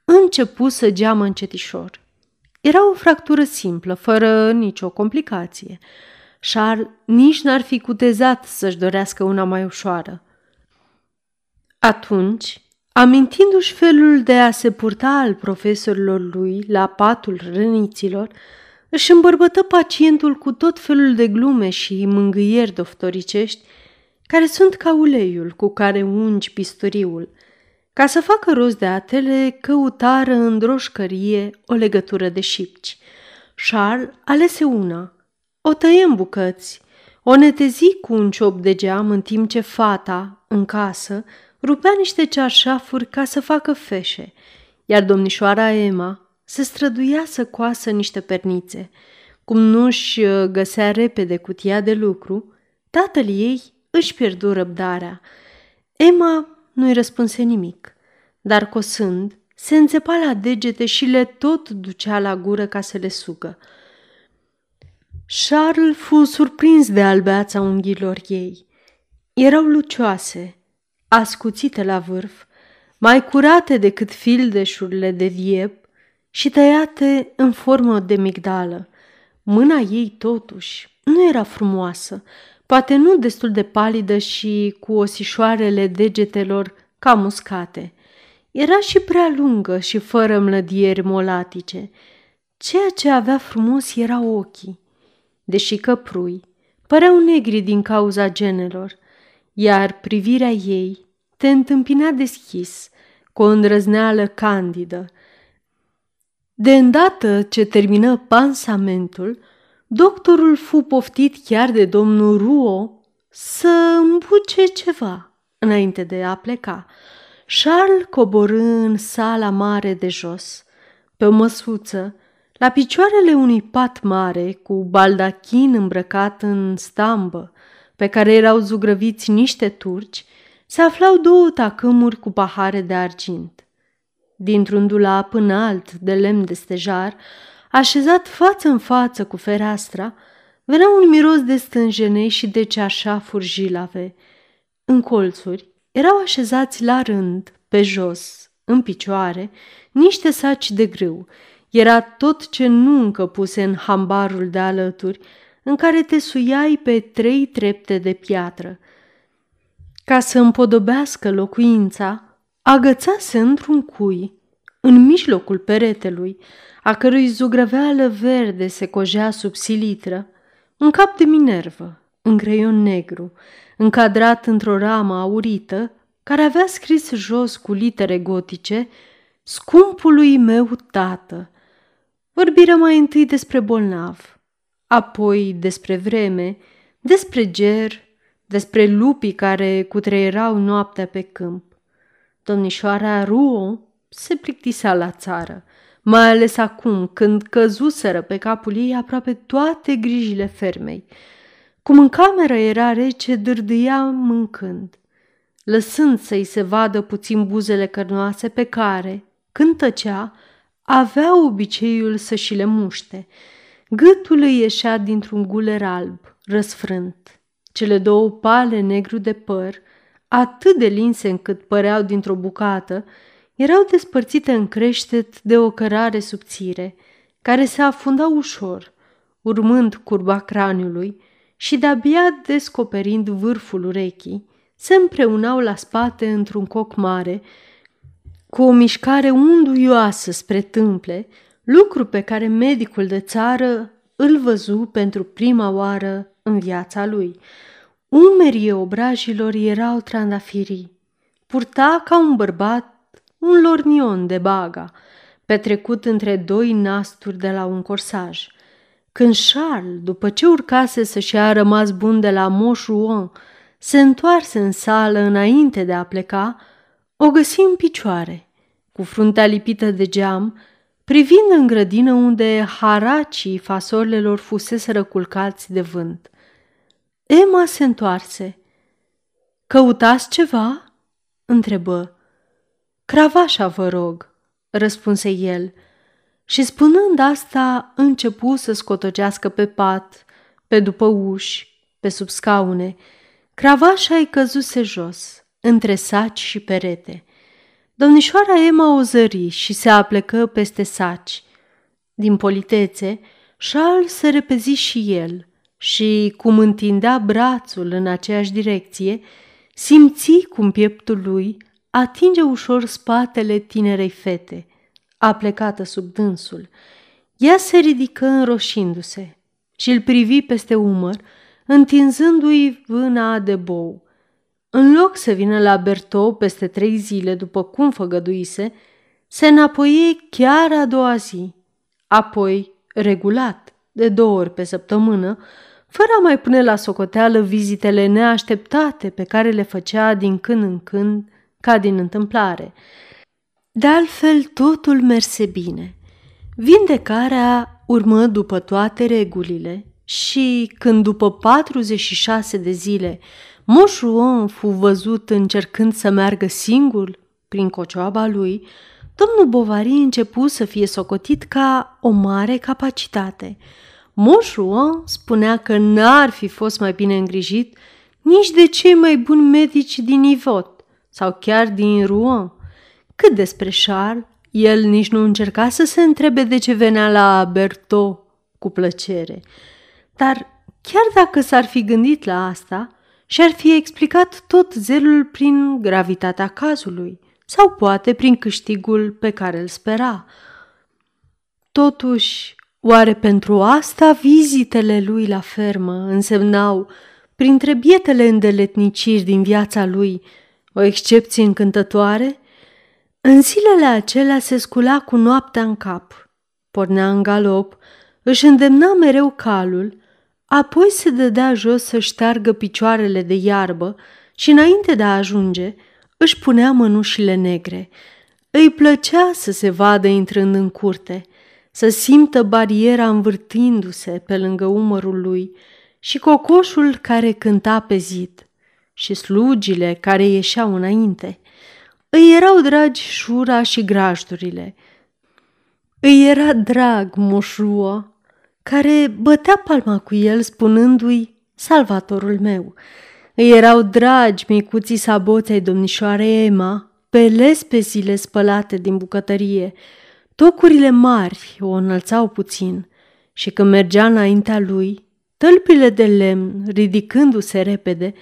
începu 0.06 0.70
să 0.70 0.90
geamă 0.92 1.24
încetișor. 1.24 2.00
Era 2.62 2.90
o 2.90 2.94
fractură 2.94 3.44
simplă, 3.44 3.94
fără 3.94 4.52
nicio 4.52 4.90
complicație. 4.90 5.78
Charles 6.40 6.88
nici 7.06 7.42
n-ar 7.42 7.62
fi 7.62 7.80
cutezat 7.80 8.46
să-și 8.46 8.78
dorească 8.78 9.24
una 9.24 9.44
mai 9.44 9.64
ușoară. 9.64 10.22
Atunci, 11.80 12.65
amintindu-și 12.98 13.74
felul 13.74 14.24
de 14.24 14.34
a 14.34 14.52
se 14.52 14.72
purta 14.72 15.08
al 15.08 15.34
profesorilor 15.34 16.34
lui 16.34 16.66
la 16.68 16.88
patul 16.88 17.40
răniților, 17.54 18.30
își 18.90 19.12
îmbărbătă 19.12 19.62
pacientul 19.64 20.34
cu 20.34 20.52
tot 20.52 20.80
felul 20.80 21.16
de 21.16 21.28
glume 21.28 21.70
și 21.70 22.06
mângâieri 22.06 22.72
doftoricești, 22.72 23.60
care 24.28 24.46
sunt 24.46 24.76
ca 24.76 24.94
uleiul 24.94 25.54
cu 25.56 25.70
care 25.74 26.04
ungi 26.04 26.54
pistoriul. 26.54 27.30
Ca 27.94 28.06
să 28.06 28.22
facă 28.22 28.54
rost 28.54 28.78
de 28.78 28.86
atele, 28.86 29.58
căutară 29.62 30.34
în 30.34 30.58
droșcărie 30.58 31.50
o 31.66 31.74
legătură 31.74 32.30
de 32.30 32.40
șipci. 32.40 32.98
Charles 33.70 34.10
alese 34.24 34.64
una– 34.64 35.14
o 35.68 35.74
tăie 35.74 36.04
în 36.04 36.16
bucăți, 36.16 36.82
o 37.24 37.36
netezi 37.36 38.00
cu 38.02 38.14
un 38.14 38.32
ciop 38.32 38.62
de 38.62 38.76
geam 38.76 39.12
în 39.12 39.22
timp 39.22 39.50
ce 39.50 39.60
fata, 39.60 40.46
în 40.48 40.66
casă, 40.66 41.24
rupea 41.66 41.92
niște 41.98 42.26
cearșafuri 42.26 43.08
ca 43.10 43.24
să 43.24 43.42
facă 43.42 43.74
feșe, 43.74 44.34
iar 44.86 45.04
domnișoara 45.04 45.72
Emma 45.72 46.30
se 46.44 46.64
străduia 46.64 47.24
să 47.26 47.46
coasă 47.46 47.90
niște 47.90 48.22
pernițe. 48.22 48.90
Cum 49.44 49.60
nu-și 49.60 50.24
uh, 50.24 50.44
găsea 50.44 50.92
repede 50.92 51.38
cutia 51.38 51.82
de 51.82 51.94
lucru, 51.94 52.54
tatăl 52.90 53.28
ei 53.28 53.62
își 53.90 54.14
pierdu 54.14 54.54
răbdarea. 54.54 55.22
Emma 55.96 56.48
nu-i 56.74 56.94
răspunse 56.94 57.42
nimic, 57.42 57.96
dar 58.42 58.70
cosând, 58.70 59.38
se 59.56 59.76
înțepa 59.76 60.22
la 60.26 60.34
degete 60.34 60.86
și 60.86 61.06
le 61.06 61.26
tot 61.26 61.70
ducea 61.70 62.20
la 62.20 62.36
gură 62.36 62.68
ca 62.68 62.82
să 62.82 62.98
le 62.98 63.08
sugă. 63.08 63.58
Charles 65.48 65.96
fu 65.98 66.24
surprins 66.24 66.92
de 66.92 67.04
albeața 67.04 67.62
unghiilor 67.62 68.22
ei. 68.28 68.66
Erau 69.34 69.64
lucioase, 69.64 70.56
ascuțite 71.08 71.84
la 71.84 72.00
vârf, 72.00 72.44
mai 72.98 73.26
curate 73.26 73.78
decât 73.78 74.12
fildeșurile 74.12 75.12
de 75.12 75.26
viep 75.26 75.86
și 76.30 76.50
tăiate 76.50 77.32
în 77.36 77.52
formă 77.52 78.00
de 78.00 78.16
migdală. 78.16 78.90
Mâna 79.44 79.78
ei, 79.78 80.16
totuși, 80.18 81.00
nu 81.04 81.28
era 81.28 81.44
frumoasă, 81.44 82.24
poate 82.66 82.96
nu 82.96 83.18
destul 83.18 83.52
de 83.52 83.64
palidă 83.64 84.18
și 84.18 84.76
cu 84.80 84.94
osișoarele 84.94 85.88
degetelor 85.88 86.74
ca 87.00 87.14
muscate. 87.14 87.94
Era 88.52 88.80
și 88.80 89.00
prea 89.00 89.34
lungă 89.36 89.80
și 89.80 89.98
fără 89.98 90.40
mlădieri 90.40 91.02
molatice. 91.02 91.92
Ceea 92.58 92.90
ce 92.96 93.10
avea 93.10 93.38
frumos 93.38 93.96
era 93.96 94.22
ochii 94.22 94.84
deși 95.46 95.78
căprui, 95.78 96.42
păreau 96.88 97.20
negri 97.20 97.62
din 97.62 97.82
cauza 97.82 98.30
genelor, 98.30 98.96
iar 99.58 100.00
privirea 100.00 100.52
ei 100.52 101.06
te 101.38 101.50
întâmpina 101.50 102.12
deschis, 102.12 102.90
cu 103.34 103.42
o 103.42 103.46
îndrăzneală 103.46 104.28
candidă. 104.28 105.06
De 106.54 106.76
îndată 106.76 107.42
ce 107.42 107.66
termină 107.66 108.18
pansamentul, 108.18 109.40
doctorul 109.88 110.56
fu 110.56 110.82
poftit 110.82 111.46
chiar 111.46 111.72
de 111.72 111.86
domnul 111.86 112.38
Ruo 112.38 113.02
să 113.30 114.00
îmbuce 114.02 114.66
ceva 114.66 115.32
înainte 115.58 116.04
de 116.04 116.24
a 116.24 116.36
pleca. 116.36 116.86
Charles 117.46 118.06
coborâ 118.10 118.62
în 118.62 118.98
sala 118.98 119.50
mare 119.50 119.94
de 119.94 120.08
jos. 120.08 120.64
Pe 121.18 121.26
o 121.26 121.32
măsuță 121.32 122.16
La 122.54 122.70
picioarele 122.70 123.34
unui 123.34 123.62
pat 123.62 124.02
mare, 124.02 124.54
cu 124.54 124.84
baldachin 124.84 125.76
îmbrăcat 125.76 126.42
în 126.42 126.78
stambă, 126.78 127.52
pe 127.96 128.08
care 128.08 128.34
erau 128.34 128.58
zugrăviți 128.60 129.32
niște 129.32 129.70
turci, 129.70 130.26
se 130.66 130.82
aflau 130.82 131.18
două 131.18 131.50
tacâmuri 131.50 132.20
cu 132.20 132.32
pahare 132.32 132.82
de 132.82 132.94
argint. 132.94 133.66
Dintr-un 134.38 134.88
dulap 134.88 135.34
înalt 135.34 135.92
de 135.94 136.14
lemn 136.14 136.46
de 136.46 136.54
stejar, 136.54 137.16
așezat 137.72 138.28
față 138.28 138.68
în 138.68 138.78
față 138.78 139.26
cu 139.26 139.38
fereastra, 139.38 140.14
venea 140.64 140.88
un 141.02 141.10
miros 141.10 141.44
de 141.44 141.56
stânjenei 141.56 142.28
și 142.28 142.48
de 142.48 142.64
ceașafuri 142.64 143.46
jilave. 143.46 144.16
În 144.86 145.02
colțuri 145.02 145.70
erau 145.92 146.18
așezați 146.18 146.84
la 146.84 147.02
rând, 147.02 147.54
pe 147.68 147.82
jos, 147.82 148.52
în 148.64 148.82
picioare, 148.82 149.52
niște 149.92 150.32
saci 150.32 150.72
de 150.72 150.86
grâu. 150.86 151.28
Era 151.70 152.02
tot 152.02 152.50
ce 152.50 152.68
nu 152.68 153.02
încă 153.02 153.26
puse 153.26 153.64
în 153.64 153.76
hambarul 153.76 154.50
de 154.50 154.60
alături, 154.60 155.20
în 155.68 155.76
care 155.76 156.04
te 156.04 156.20
suiai 156.20 156.80
pe 156.84 157.00
trei 157.00 157.46
trepte 157.46 157.98
de 157.98 158.14
piatră. 158.14 158.80
Ca 160.04 160.20
să 160.20 160.40
împodobească 160.40 161.32
locuința, 161.32 162.38
agățase 162.62 163.40
într-un 163.40 163.82
cui, 163.82 164.34
în 164.80 165.06
mijlocul 165.06 165.58
peretelui, 165.58 166.38
a 166.84 166.94
cărui 166.94 167.28
zugrăveală 167.28 168.08
verde 168.08 168.68
se 168.68 168.86
cojea 168.86 169.32
sub 169.32 169.56
silitră, 169.56 170.28
un 170.78 170.92
cap 170.92 171.18
de 171.18 171.24
minervă, 171.24 172.02
în 172.22 172.38
creion 172.38 172.82
negru, 172.82 173.32
încadrat 173.78 174.46
într-o 174.46 174.78
ramă 174.78 175.16
aurită, 175.16 175.92
care 176.24 176.42
avea 176.42 176.66
scris 176.68 177.12
jos 177.12 177.58
cu 177.58 177.74
litere 177.74 178.20
gotice 178.20 178.88
Scumpului 179.44 180.38
meu 180.38 180.70
tată. 180.92 181.50
Vorbiră 182.34 182.76
mai 182.76 182.98
întâi 182.98 183.26
despre 183.26 183.60
bolnav, 183.60 184.35
apoi 184.96 185.56
despre 185.60 185.98
vreme, 185.98 186.58
despre 187.00 187.52
ger, 187.52 188.04
despre 188.46 188.86
lupii 188.86 189.34
care 189.34 189.84
cutreierau 189.84 190.58
noaptea 190.58 191.06
pe 191.06 191.22
câmp. 191.22 191.64
Domnișoara 192.44 193.24
Ruo 193.24 193.80
se 194.10 194.36
plictisea 194.36 194.94
la 194.94 195.12
țară, 195.12 195.64
mai 196.02 196.30
ales 196.30 196.58
acum 196.58 197.08
când 197.14 197.42
căzuseră 197.42 198.22
pe 198.22 198.38
capul 198.38 198.76
ei 198.76 198.96
aproape 198.96 199.34
toate 199.34 199.96
grijile 199.96 200.46
fermei. 200.46 201.06
Cum 201.84 202.00
în 202.00 202.10
cameră 202.10 202.54
era 202.54 202.94
rece, 202.94 203.36
dârdâia 203.36 204.04
mâncând, 204.04 204.96
lăsând 205.64 206.20
să-i 206.20 206.44
se 206.44 206.62
vadă 206.62 207.02
puțin 207.02 207.48
buzele 207.48 207.86
cărnoase 207.86 208.50
pe 208.50 208.64
care, 208.64 209.24
când 209.52 209.78
tăcea, 209.78 210.34
avea 210.82 211.46
obiceiul 211.46 212.18
să 212.18 212.36
și 212.36 212.56
le 212.56 212.66
muște. 212.66 213.28
Gâtul 213.90 214.42
îi 214.42 214.58
ieșea 214.58 214.98
dintr-un 214.98 215.48
guler 215.48 215.84
alb, 215.84 216.20
răsfrânt. 216.46 217.40
Cele 217.72 217.98
două 217.98 218.32
pale 218.32 218.80
negru 218.80 219.18
de 219.18 219.34
păr, 219.34 219.76
atât 220.28 220.78
de 220.78 220.86
linse 220.86 221.30
încât 221.30 221.62
păreau 221.64 222.02
dintr-o 222.02 222.36
bucată, 222.36 223.06
erau 223.56 223.86
despărțite 223.92 224.52
în 224.52 224.68
creștet 224.68 225.42
de 225.42 225.58
o 225.58 225.72
cărare 225.72 226.20
subțire, 226.20 226.96
care 227.42 227.66
se 227.66 227.82
afunda 227.82 228.28
ușor, 228.28 228.94
urmând 229.42 229.96
curba 229.96 230.40
craniului 230.40 231.22
și 231.56 231.78
de-abia 231.78 232.42
descoperind 232.46 233.30
vârful 233.30 233.86
urechii, 233.86 234.50
se 234.76 234.96
împreunau 234.96 235.60
la 235.60 235.76
spate 235.76 236.32
într-un 236.32 236.66
coc 236.66 236.96
mare, 236.96 237.42
cu 238.50 238.64
o 238.64 238.72
mișcare 238.72 239.30
unduioasă 239.30 240.32
spre 240.32 240.62
tâmple, 240.62 241.28
lucru 241.66 242.06
pe 242.06 242.22
care 242.22 242.48
medicul 242.48 243.08
de 243.08 243.20
țară 243.20 243.92
îl 244.16 244.40
văzu 244.40 244.90
pentru 244.92 245.24
prima 245.24 245.70
oară 245.70 246.32
în 246.42 246.60
viața 246.60 247.06
lui. 247.06 247.40
Umerii 248.10 248.72
obrajilor 248.72 249.54
erau 249.54 250.02
trandafirii. 250.02 250.92
Purta 251.48 252.02
ca 252.06 252.20
un 252.20 252.36
bărbat 252.36 252.96
un 253.38 253.62
lornion 253.62 254.28
de 254.28 254.38
baga, 254.38 254.92
petrecut 255.46 256.06
între 256.06 256.38
doi 256.38 256.74
nasturi 256.74 257.38
de 257.38 257.52
la 257.52 257.66
un 257.66 257.82
corsaj. 257.82 258.48
Când 259.12 259.36
Charles, 259.54 260.00
după 260.04 260.30
ce 260.30 260.46
urcase 260.46 261.04
să-și 261.04 261.38
a 261.38 261.52
rămas 261.52 261.92
bun 261.92 262.20
de 262.20 262.32
la 262.32 262.48
Moș 262.48 262.88
se 263.78 264.00
întoarse 264.00 264.60
în 264.60 264.72
sală 264.72 265.20
înainte 265.20 265.84
de 265.84 265.94
a 265.94 266.04
pleca, 266.04 266.58
o 267.18 267.30
găsi 267.30 267.60
în 267.60 267.76
picioare, 267.76 268.48
cu 268.92 269.04
fruntea 269.04 269.46
lipită 269.46 269.92
de 269.92 270.06
geam, 270.06 270.58
privind 271.06 271.52
în 271.52 271.68
grădină 271.68 272.14
unde 272.14 272.66
haracii 272.80 273.58
fasolelor 273.58 274.40
fusese 274.40 274.92
răculcați 274.92 275.72
de 275.72 275.82
vânt. 275.82 276.30
Emma 277.24 277.66
se 277.66 277.84
întoarse. 277.84 278.58
Căutați 279.68 280.30
ceva?" 280.30 280.84
întrebă. 281.46 282.18
Cravașa, 283.06 283.68
vă 283.68 283.90
rog, 283.90 284.36
răspunse 284.70 285.30
el, 285.30 285.74
și 286.46 286.64
spunând 286.64 287.20
asta 287.20 287.94
începu 287.96 288.56
să 288.56 288.72
scotocească 288.72 289.50
pe 289.50 289.68
pat, 289.68 290.26
pe 290.68 290.80
după 290.80 291.06
uși, 291.06 291.88
pe 292.00 292.10
sub 292.10 292.30
scaune. 292.30 292.96
Cravașa 293.54 294.16
îi 294.16 294.28
căzuse 294.28 294.82
jos, 294.82 295.46
între 295.60 295.96
saci 295.96 296.40
și 296.40 296.60
perete. 296.60 297.25
Domnișoara 297.98 298.66
Emma 298.68 298.96
o 298.96 299.02
zări 299.02 299.48
și 299.50 299.74
se 299.74 299.90
aplecă 299.90 300.46
peste 300.46 300.84
saci. 300.84 301.44
Din 302.14 302.38
politețe, 302.38 303.20
Charles 303.72 304.14
se 304.14 304.30
repezi 304.30 304.70
și 304.70 305.14
el 305.14 305.48
și, 305.78 306.34
cum 306.38 306.60
întindea 306.60 307.18
brațul 307.18 307.92
în 307.92 308.08
aceeași 308.08 308.52
direcție, 308.52 309.20
simți 309.74 310.46
cum 310.50 310.72
pieptul 310.72 311.22
lui 311.24 311.58
atinge 311.90 312.42
ușor 312.42 312.86
spatele 312.86 313.58
tinerei 313.58 314.10
fete, 314.10 314.68
aplecată 315.18 315.84
sub 315.84 316.14
dânsul. 316.14 316.70
Ea 317.38 317.58
se 317.58 317.78
ridică 317.78 318.26
înroșindu-se 318.26 319.38
și 319.78 319.92
îl 319.92 320.02
privi 320.02 320.42
peste 320.42 320.76
umăr, 320.76 321.16
întinzându-i 321.66 322.84
vâna 322.88 323.40
de 323.40 323.56
bou. 323.56 324.05
În 324.78 324.94
loc 324.94 325.18
să 325.18 325.32
vină 325.32 325.60
la 325.60 325.78
Bertou 325.78 326.36
peste 326.36 326.68
trei 326.68 326.98
zile 326.98 327.36
după 327.36 327.64
cum 327.64 327.92
făgăduise, 327.92 328.74
se 329.28 329.48
înapoie 329.48 330.16
chiar 330.30 330.72
a 330.72 330.86
doua 330.86 331.16
zi, 331.16 331.54
apoi 332.08 332.72
regulat, 332.96 333.74
de 333.92 334.10
două 334.10 334.40
ori 334.40 334.54
pe 334.54 334.64
săptămână, 334.64 335.38
fără 335.88 336.10
a 336.20 336.22
mai 336.22 336.40
pune 336.40 336.64
la 336.64 336.76
socoteală 336.76 337.42
vizitele 337.42 338.06
neașteptate 338.06 339.10
pe 339.10 339.24
care 339.24 339.50
le 339.50 339.62
făcea 339.62 340.14
din 340.14 340.38
când 340.38 340.64
în 340.64 340.80
când 340.80 341.30
ca 341.62 341.78
din 341.78 341.98
întâmplare. 341.98 342.74
De 343.72 343.88
altfel, 343.88 344.44
totul 344.44 345.02
merse 345.02 345.46
bine. 345.46 345.96
Vindecarea 346.56 347.84
urmă 347.88 348.26
după 348.26 348.60
toate 348.60 349.06
regulile 349.06 349.86
și 350.06 350.72
când 350.78 351.04
după 351.04 351.32
46 351.32 352.58
de 352.58 352.72
zile 352.72 353.20
Moșuon 353.64 354.48
fu 354.48 354.68
văzut 354.68 355.30
încercând 355.30 355.94
să 355.94 356.10
meargă 356.10 356.48
singur 356.48 357.20
prin 357.48 357.70
cocioaba 357.70 358.28
lui, 358.28 358.68
domnul 359.16 359.46
Bovary 359.48 359.90
începu 359.90 360.48
să 360.48 360.66
fie 360.66 360.88
socotit 360.88 361.44
ca 361.44 361.98
o 362.02 362.10
mare 362.10 362.58
capacitate. 362.58 363.58
Moșuon 364.14 365.02
spunea 365.06 365.58
că 365.58 365.78
n-ar 365.78 366.30
fi 366.30 366.48
fost 366.48 366.80
mai 366.80 366.94
bine 366.94 367.18
îngrijit 367.18 367.78
nici 368.22 368.50
de 368.50 368.68
cei 368.68 368.94
mai 368.94 369.18
buni 369.18 369.42
medici 369.42 370.00
din 370.00 370.24
Ivot, 370.24 370.86
sau 371.10 371.38
chiar 371.40 371.68
din 371.68 372.06
Rouen. 372.06 372.52
Cât 373.16 373.36
despre 373.36 373.70
Charles, 373.86 374.24
el 374.52 374.84
nici 374.84 375.10
nu 375.10 375.24
încerca 375.24 375.70
să 375.70 375.86
se 375.86 376.02
întrebe 376.02 376.44
de 376.44 376.58
ce 376.58 376.74
venea 376.74 377.12
la 377.12 377.50
Bertot 377.52 378.20
cu 378.60 378.70
plăcere. 378.70 379.42
Dar 380.16 380.48
chiar 380.82 381.24
dacă 381.24 381.42
s-ar 381.42 381.66
fi 381.66 381.84
gândit 381.84 382.24
la 382.24 382.48
asta, 382.48 382.90
și-ar 383.26 383.52
fi 383.52 383.76
explicat 383.76 384.44
tot 384.48 384.74
zelul 384.74 385.24
prin 385.24 385.82
gravitatea 385.82 386.48
cazului 386.48 387.20
sau 387.46 387.72
poate 387.72 388.14
prin 388.14 388.36
câștigul 388.36 389.12
pe 389.12 389.30
care 389.30 389.60
îl 389.60 389.68
spera. 389.68 390.26
Totuși, 391.72 392.56
oare 392.80 393.14
pentru 393.14 393.62
asta 393.62 394.12
vizitele 394.12 395.00
lui 395.00 395.28
la 395.28 395.40
fermă 395.40 395.94
însemnau, 395.94 396.90
printre 397.36 397.74
bietele 397.74 398.28
îndeletniciri 398.28 399.24
din 399.24 399.44
viața 399.44 399.86
lui, 399.86 400.22
o 400.74 400.82
excepție 400.82 401.44
încântătoare? 401.44 402.40
În 403.22 403.42
zilele 403.42 403.86
acelea 403.86 404.40
se 404.40 404.58
scula 404.58 405.00
cu 405.00 405.16
noaptea 405.16 405.64
în 405.64 405.76
cap, 405.76 406.30
pornea 406.72 407.10
în 407.10 407.24
galop, 407.24 407.78
își 408.24 408.46
îndemna 408.46 408.94
mereu 408.94 409.30
calul, 409.30 410.04
apoi 410.58 410.90
se 410.90 411.10
dădea 411.10 411.54
jos 411.54 411.84
să 411.84 412.00
șteargă 412.00 412.54
picioarele 412.54 413.22
de 413.22 413.34
iarbă 413.34 413.96
și 414.36 414.52
înainte 414.52 414.96
de 414.96 415.04
a 415.04 415.16
ajunge, 415.16 415.76
își 416.18 416.40
punea 416.40 416.72
mănușile 416.72 417.36
negre. 417.36 417.90
Îi 418.50 418.70
plăcea 418.70 419.32
să 419.34 419.52
se 419.52 419.70
vadă 419.70 420.08
intrând 420.08 420.56
în 420.56 420.70
curte, 420.70 421.26
să 421.72 421.90
simtă 421.90 422.44
bariera 422.44 423.08
învârtindu-se 423.08 424.12
pe 424.26 424.38
lângă 424.38 424.66
umărul 424.66 425.22
lui 425.22 425.52
și 426.00 426.18
cocoșul 426.18 426.98
care 426.98 427.32
cânta 427.32 427.80
pe 427.80 427.98
zid 427.98 428.48
și 428.94 429.14
slugile 429.14 429.98
care 430.00 430.26
ieșeau 430.26 430.76
înainte. 430.76 431.40
Îi 432.10 432.36
erau 432.36 432.62
dragi 432.62 433.02
șura 433.02 433.64
și 433.64 433.86
grajdurile. 433.86 434.76
Îi 436.00 436.30
era 436.30 436.54
drag 436.54 437.16
moșruă, 437.16 438.15
care 438.70 439.08
bătea 439.08 439.62
palma 439.64 440.00
cu 440.00 440.16
el 440.16 440.42
spunându-i 440.42 441.36
salvatorul 441.56 442.40
meu. 442.42 442.74
Îi 443.36 443.52
erau 443.52 443.82
dragi 443.82 444.46
micuții 444.48 444.96
saboți 444.96 445.52
ai 445.52 445.62
domnișoarei 445.62 446.46
Emma, 446.46 446.92
pe 447.10 447.80
zile 447.80 448.16
spălate 448.16 448.78
din 448.78 448.98
bucătărie. 448.98 449.74
Tocurile 450.36 450.90
mari 450.90 451.58
o 451.60 451.68
înălțau 451.68 452.28
puțin 452.28 452.88
și 453.34 453.50
când 453.50 453.70
mergea 453.70 454.06
înaintea 454.06 454.60
lui, 454.60 455.06
tălpile 455.38 455.90
de 455.90 456.06
lemn, 456.06 456.64
ridicându-se 456.68 457.62
repede, 457.62 458.14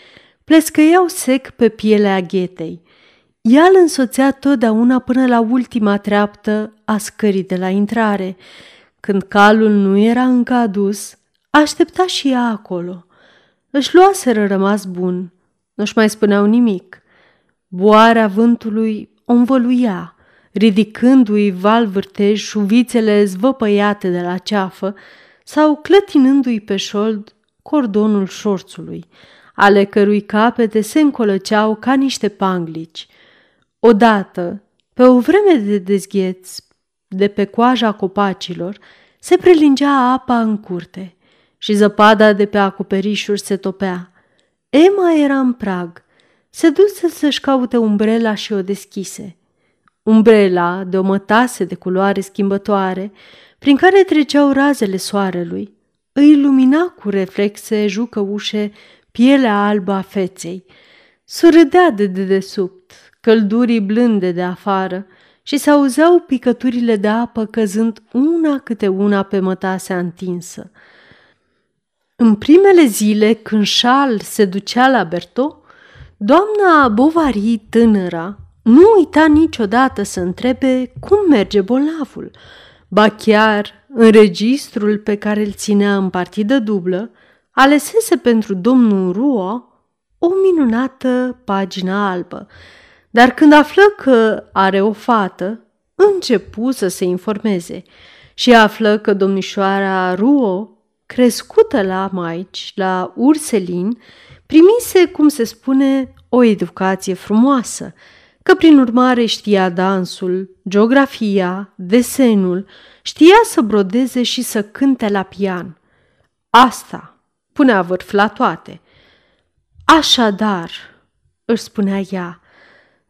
plescăiau 0.44 1.08
sec 1.08 1.50
pe 1.50 1.70
pielea 1.70 2.22
ghetei. 2.22 2.82
Ea 3.42 3.64
îl 3.64 3.76
însoțea 3.82 4.32
totdeauna 4.32 5.00
până 5.00 5.28
la 5.28 5.40
ultima 5.40 5.98
treaptă 5.98 6.74
a 6.86 6.98
scării 6.98 7.44
de 7.44 7.56
la 7.56 7.70
intrare. 7.70 8.36
Când 9.06 9.24
calul 9.24 9.72
nu 9.72 9.98
era 9.98 10.24
încă 10.24 10.54
adus, 10.54 11.18
aștepta 11.50 12.08
și 12.08 12.32
ea 12.32 12.44
acolo– 12.44 13.06
își 13.76 13.96
luaseră 13.96 14.48
rămas 14.48 14.86
bun, 14.86 15.32
nu-și 15.74 15.94
mai 15.96 16.10
spuneau 16.10 16.46
nimic. 16.46 17.02
Boarea 17.68 18.28
vântului 18.28 19.10
o 19.26 19.34
învăluia, 19.34 20.16
ridicându-i 20.52 21.52
val 21.52 21.88
vârtej 21.88 22.42
șuvițele 22.42 23.26
zvăpăiate 23.26 24.10
de 24.10 24.22
la 24.22 24.38
ceafă 24.38 24.96
sau 25.44 25.76
clătinându-i 25.76 26.60
pe 26.60 26.76
șold 26.76 27.36
cordonul 27.62 28.28
șorțului, 28.28 29.06
ale 29.56 29.84
cărui 29.84 30.22
capete 30.22 30.82
se 30.82 31.00
încolăceau 31.00 31.76
ca 31.76 31.94
niște 31.94 32.30
panglici. 32.30 33.08
Odată, 33.80 34.64
pe 34.94 35.04
o 35.04 35.20
vreme 35.20 35.60
de 35.66 35.78
dezgheț, 35.78 36.58
de 37.14 37.28
pe 37.28 37.46
coaja 37.46 37.92
copacilor, 37.92 38.78
se 39.20 39.38
prelingea 39.38 40.12
apa 40.12 40.40
în 40.40 40.58
curte– 40.58 41.14
și 41.64 41.74
zăpada 41.74 42.34
de 42.34 42.46
pe 42.46 42.58
acoperișuri 42.58 43.40
se 43.40 43.58
topea. 43.58 44.12
Emma 44.70 45.14
era 45.14 45.40
în 45.40 45.54
prag. 45.54 46.04
Se 46.50 46.70
duse 46.70 47.08
să-și 47.08 47.40
caute 47.40 47.78
umbrela 47.78 48.36
și 48.36 48.54
o 48.54 48.62
deschise. 48.62 49.36
Umbrela, 50.04 50.84
de 50.84 50.98
o 50.98 51.02
mătase 51.02 51.64
de 51.64 51.76
culoare 51.76 52.22
schimbătoare, 52.22 53.12
prin 53.60 53.76
care 53.76 54.04
treceau 54.04 54.52
razele 54.52 54.98
soarelui, 54.98 55.74
îi 56.12 56.42
lumina 56.42 56.84
cu 57.00 57.10
reflexe 57.10 57.88
jucăușe 57.88 58.72
pielea 59.12 59.66
albă 59.66 59.92
a 59.92 60.02
feței. 60.02 60.66
Surâdea 61.24 61.90
de 61.90 62.06
dedesubt, 62.06 62.92
căldurii 63.22 63.82
blânde 63.82 64.32
de 64.32 64.44
afară 64.44 65.06
și 65.44 65.58
se 65.58 65.70
auzeau 65.70 66.20
picăturile 66.20 66.96
de 66.96 67.08
apă 67.08 67.46
căzând 67.46 68.04
una 68.12 68.60
câte 68.60 68.88
una 68.88 69.24
pe 69.24 69.40
mătasea 69.40 69.98
întinsă. 69.98 70.72
În 72.16 72.36
primele 72.36 72.86
zile, 72.86 73.34
când 73.34 73.66
Charles 73.82 74.30
se 74.30 74.46
ducea 74.46 74.90
la 74.90 75.04
Berto, 75.04 75.62
doamna 76.18 76.88
Bovary, 76.88 77.62
tânăra, 77.70 78.38
nu 78.62 78.82
uita 78.98 79.26
niciodată 79.26 80.04
să 80.04 80.20
întrebe 80.20 80.94
cum 81.00 81.18
merge 81.30 81.62
bolnavul. 81.62 82.32
Ba 82.88 83.10
chiar, 83.10 83.72
în 83.94 84.12
registrul 84.12 84.98
pe 84.98 85.16
care 85.16 85.46
îl 85.46 85.52
ținea 85.52 85.96
în 85.96 86.10
partidă 86.10 86.60
dublă, 86.60 87.12
alesese 87.52 88.16
pentru 88.18 88.54
domnul 88.54 89.12
Ruo 89.12 89.68
o 90.18 90.28
minunată 90.44 91.42
pagină 91.44 91.94
albă. 91.94 92.48
Dar 93.14 93.32
când 93.32 93.54
află 93.54 93.84
că 93.98 94.44
are 94.54 94.82
o 94.82 94.94
fată, 94.94 95.60
începu 95.96 96.72
să 96.72 96.88
se 96.88 97.04
informeze 97.04 97.84
și 98.34 98.54
află 98.54 98.98
că 98.98 99.14
domnișoara 99.14 100.14
Ruo 100.14 100.70
crescută 101.06 101.82
la 101.82 102.10
maici, 102.12 102.72
la 102.76 103.14
Urselin, 103.16 104.02
primise, 104.46 105.12
cum 105.12 105.28
se 105.28 105.44
spune, 105.44 106.14
o 106.30 106.44
educație 106.44 107.14
frumoasă, 107.14 107.94
că 108.44 108.56
prin 108.56 108.80
urmare 108.80 109.26
știa 109.26 109.70
dansul, 109.70 110.58
geografia, 110.70 111.74
desenul, 111.76 112.66
știa 113.02 113.42
să 113.44 113.62
brodeze 113.62 114.24
și 114.24 114.42
să 114.42 114.64
cânte 114.64 115.08
la 115.08 115.24
pian. 115.24 115.78
Asta 116.50 117.18
punea 117.52 117.82
vârf 117.82 118.12
la 118.12 118.28
toate. 118.28 118.82
Așadar, 119.86 120.72
își 121.46 121.64
spunea 121.64 122.02
ea, 122.10 122.43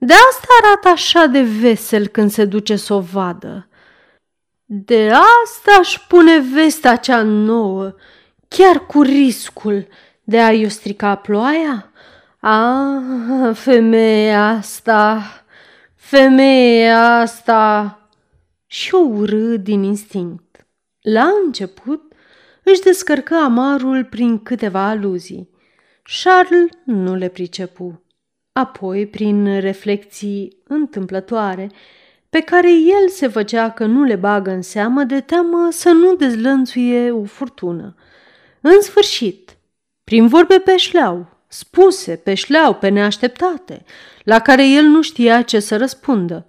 de 0.05 0.13
asta 0.13 0.47
arată 0.61 0.87
așa 0.87 1.25
de 1.25 1.41
vesel 1.41 2.07
când 2.07 2.31
se 2.31 2.45
duce 2.45 2.75
să 2.75 2.93
o 2.93 2.99
vadă. 2.99 3.67
De 4.65 5.11
asta 5.11 5.71
aș 5.79 5.97
pune 6.07 6.39
vestea 6.53 6.95
cea 6.95 7.21
nouă, 7.21 7.95
chiar 8.47 8.85
cu 8.85 9.01
riscul 9.01 9.87
de 10.23 10.39
a-i 10.41 10.69
strica 10.69 11.15
ploaia? 11.15 11.91
A, 12.39 13.01
femeia 13.53 14.47
asta, 14.47 15.23
femeia 15.95 17.19
asta! 17.19 17.97
Și 18.65 18.93
o 18.93 18.97
urâ 18.97 19.57
din 19.57 19.83
instinct. 19.83 20.67
La 21.01 21.29
început 21.45 22.13
își 22.63 22.81
descărcă 22.81 23.35
amarul 23.35 24.05
prin 24.05 24.43
câteva 24.43 24.87
aluzii. 24.87 25.49
Charles 26.23 26.69
nu 26.85 27.15
le 27.15 27.27
pricepu. 27.27 28.02
Apoi, 28.53 29.07
prin 29.07 29.59
reflexii 29.59 30.57
întâmplătoare, 30.67 31.71
pe 32.29 32.39
care 32.39 32.71
el 32.71 33.09
se 33.09 33.27
făcea 33.27 33.71
că 33.71 33.85
nu 33.85 34.03
le 34.03 34.15
bagă 34.15 34.51
în 34.51 34.61
seamă 34.61 35.03
de 35.03 35.21
teamă 35.21 35.67
să 35.71 35.89
nu 35.89 36.15
dezlănțuie 36.15 37.11
o 37.11 37.23
furtună. 37.23 37.95
În 38.61 38.81
sfârșit, 38.81 39.57
prin 40.03 40.27
vorbe 40.27 40.59
pe 40.59 40.77
șleau, 40.77 41.27
spuse 41.47 42.15
pe 42.15 42.33
șleau, 42.33 42.73
pe 42.73 42.87
neașteptate, 42.87 43.85
la 44.23 44.39
care 44.39 44.69
el 44.69 44.83
nu 44.83 45.01
știa 45.01 45.41
ce 45.41 45.59
să 45.59 45.77
răspundă. 45.77 46.45